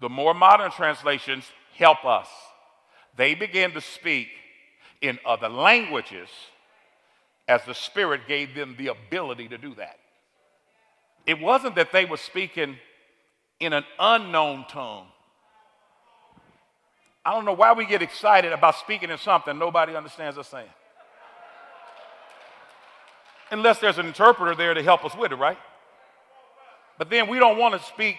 [0.00, 1.44] The more modern translations
[1.80, 2.28] help us.
[3.16, 4.28] They began to speak
[5.00, 6.28] in other languages
[7.48, 9.98] as the Spirit gave them the ability to do that.
[11.26, 12.76] It wasn't that they were speaking
[13.58, 15.06] in an unknown tongue.
[17.24, 20.68] I don't know why we get excited about speaking in something nobody understands us saying.
[23.50, 25.58] Unless there's an interpreter there to help us with it, right?
[26.98, 28.16] But then we don't want to speak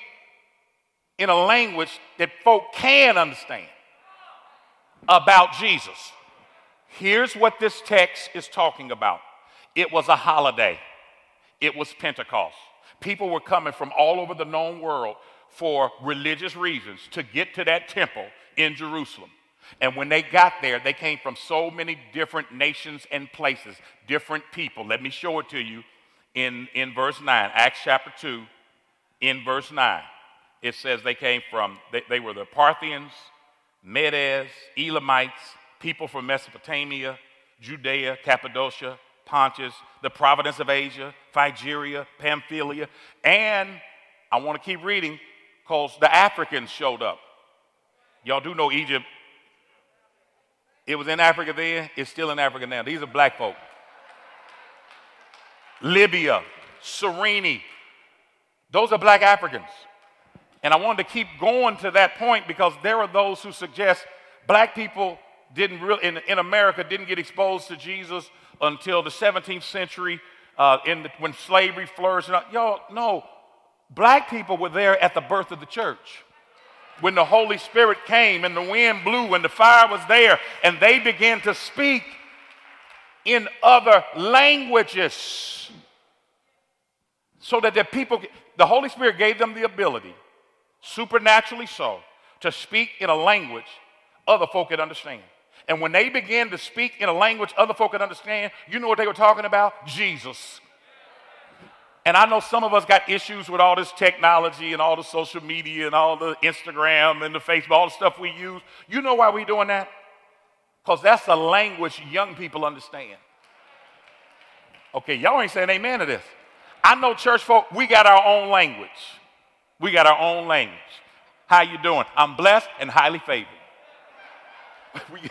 [1.22, 3.68] in a language that folk can understand
[5.08, 6.12] about Jesus.
[6.88, 9.20] Here's what this text is talking about
[9.76, 10.80] it was a holiday,
[11.62, 12.56] it was Pentecost.
[13.00, 15.16] People were coming from all over the known world
[15.50, 18.26] for religious reasons to get to that temple
[18.58, 19.30] in Jerusalem.
[19.80, 23.76] And when they got there, they came from so many different nations and places,
[24.08, 24.86] different people.
[24.86, 25.84] Let me show it to you
[26.34, 28.44] in, in verse 9, Acts chapter 2,
[29.22, 30.02] in verse 9.
[30.62, 33.12] It says they came from, they, they were the Parthians,
[33.84, 35.34] Medes, Elamites,
[35.80, 37.18] people from Mesopotamia,
[37.60, 42.88] Judea, Cappadocia, Pontus, the province of Asia, Phrygia, Pamphylia,
[43.24, 43.70] and
[44.32, 45.20] I want to keep reading
[45.64, 47.20] because the Africans showed up.
[48.24, 49.06] Y'all do know Egypt.
[50.86, 52.84] It was in Africa then, it's still in Africa now.
[52.84, 53.56] These are black folk.
[55.82, 56.44] Libya,
[56.82, 57.62] Cyrene,
[58.72, 59.70] those are black Africans.
[60.64, 64.06] And I wanted to keep going to that point because there are those who suggest
[64.48, 65.18] black people
[65.56, 68.30] didn't really, in, in America, didn't get exposed to Jesus
[68.62, 70.22] until the 17th century
[70.58, 72.30] uh, in the, when slavery flourished.
[72.52, 73.24] Y'all, no,
[73.90, 76.24] black people were there at the birth of the church.
[77.00, 80.80] When the Holy Spirit came and the wind blew and the fire was there, and
[80.80, 82.04] they began to speak
[83.26, 85.72] in other languages
[87.40, 88.22] so that the people,
[88.58, 90.14] the Holy Spirit gave them the ability
[90.82, 92.00] supernaturally so,
[92.42, 93.66] to speak in a language
[94.28, 95.22] other folk could understand.
[95.68, 98.88] And when they began to speak in a language other folk could understand, you know
[98.88, 99.86] what they were talking about?
[99.86, 100.60] Jesus.
[102.06, 105.04] And I know some of us got issues with all this technology and all the
[105.04, 108.62] social media and all the Instagram and the Facebook, all the stuff we use.
[108.90, 109.88] You know why we're doing that?
[110.84, 113.18] Because that's a language young people understand.
[114.96, 116.24] Okay, y'all ain't saying amen to this.
[116.84, 118.90] I know church folk, we got our own language.
[119.82, 120.78] We got our own language.
[121.48, 122.06] How you doing?
[122.16, 123.48] I'm blessed and highly favored.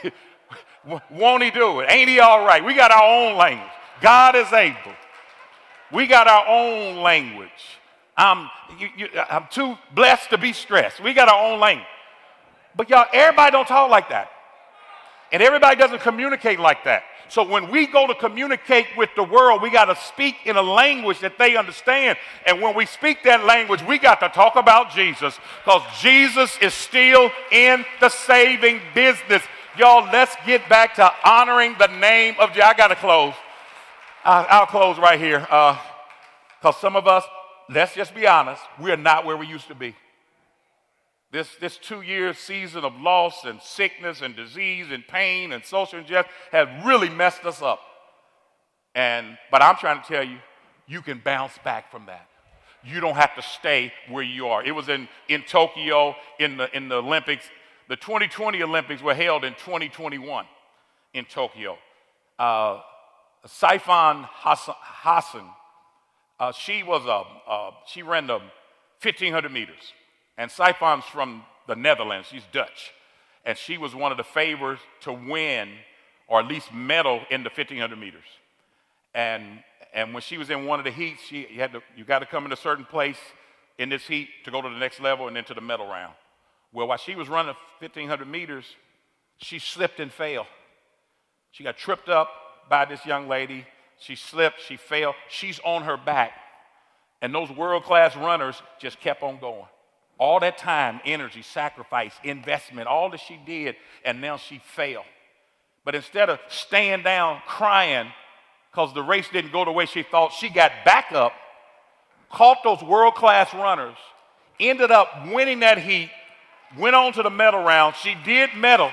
[1.10, 1.90] won't he do it?
[1.90, 2.64] Ain't he all right?
[2.64, 3.70] We got our own language.
[4.00, 4.94] God is able.
[5.92, 7.48] We got our own language.
[8.16, 11.00] I'm, you, you, I'm too blessed to be stressed.
[11.00, 11.86] We got our own language.
[12.76, 14.30] But y'all, everybody don't talk like that.
[15.32, 17.02] And everybody doesn't communicate like that.
[17.30, 20.62] So when we go to communicate with the world, we got to speak in a
[20.62, 22.18] language that they understand.
[22.44, 26.74] And when we speak that language, we got to talk about Jesus because Jesus is
[26.74, 29.44] still in the saving business.
[29.78, 32.64] Y'all, let's get back to honoring the name of Jesus.
[32.64, 33.34] I got to close.
[34.24, 35.76] I'll close right here because
[36.64, 37.22] uh, some of us,
[37.68, 39.94] let's just be honest, we're not where we used to be.
[41.32, 46.00] This, this two year season of loss and sickness and disease and pain and social
[46.00, 47.80] injustice has really messed us up.
[48.94, 50.38] And, but I'm trying to tell you,
[50.88, 52.26] you can bounce back from that.
[52.82, 54.64] You don't have to stay where you are.
[54.64, 57.44] It was in, in Tokyo in the, in the Olympics.
[57.88, 60.46] The 2020 Olympics were held in 2021
[61.14, 61.78] in Tokyo.
[62.38, 62.80] Uh,
[63.42, 65.44] Hassan, Hassan
[66.40, 68.38] uh, she was a, uh, she ran the
[69.02, 69.92] 1500 meters.
[70.40, 72.94] And Sifan's from the Netherlands, she's Dutch.
[73.44, 75.68] And she was one of the favorites to win
[76.28, 78.24] or at least medal in the 1500 meters.
[79.14, 79.62] And,
[79.92, 82.26] and when she was in one of the heats, she had to, you got to
[82.26, 83.18] come in a certain place
[83.76, 86.14] in this heat to go to the next level and then to the medal round.
[86.72, 88.64] Well, while she was running 1500 meters,
[89.36, 90.46] she slipped and fell.
[91.50, 92.30] She got tripped up
[92.70, 93.66] by this young lady.
[93.98, 95.14] She slipped, she fell.
[95.28, 96.32] She's on her back.
[97.20, 99.66] And those world class runners just kept on going.
[100.20, 105.06] All that time, energy, sacrifice, investment, all that she did, and now she failed.
[105.82, 108.06] But instead of staying down crying
[108.70, 111.32] because the race didn't go the way she thought, she got back up,
[112.30, 113.96] caught those world class runners,
[114.60, 116.10] ended up winning that heat,
[116.78, 117.96] went on to the medal round.
[117.96, 118.90] She did medal,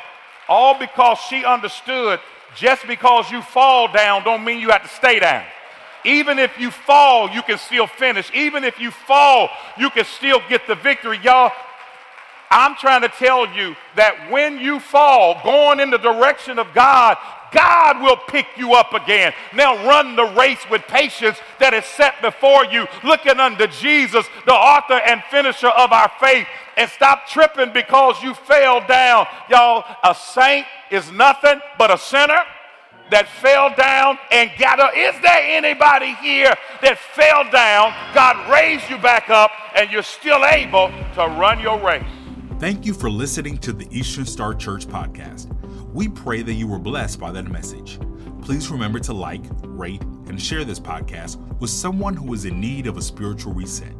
[0.47, 2.21] all because she understood
[2.55, 5.43] just because you fall down don't mean you have to stay down.
[6.05, 8.31] Even if you fall, you can still finish.
[8.33, 11.19] Even if you fall, you can still get the victory.
[11.23, 11.51] Y'all,
[12.49, 17.17] I'm trying to tell you that when you fall, going in the direction of God,
[17.51, 19.33] God will pick you up again.
[19.53, 24.53] Now run the race with patience that is set before you, looking unto Jesus, the
[24.53, 26.47] author and finisher of our faith.
[26.77, 29.25] and stop tripping because you fell down.
[29.49, 32.39] Y'all, a saint is nothing but a sinner
[33.11, 34.91] that fell down and got up.
[34.95, 40.45] Is there anybody here that fell down, God raised you back up, and you're still
[40.45, 42.03] able to run your race?
[42.59, 45.53] Thank you for listening to the Eastern Star Church podcast.
[45.93, 47.99] We pray that you were blessed by that message.
[48.41, 52.87] Please remember to like, rate, and share this podcast with someone who is in need
[52.87, 53.93] of a spiritual reset.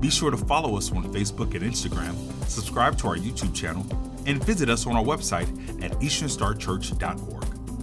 [0.00, 2.14] Be sure to follow us on Facebook and Instagram,
[2.48, 3.86] subscribe to our YouTube channel,
[4.26, 5.48] and visit us on our website
[5.82, 7.57] at easternstarchurch.org.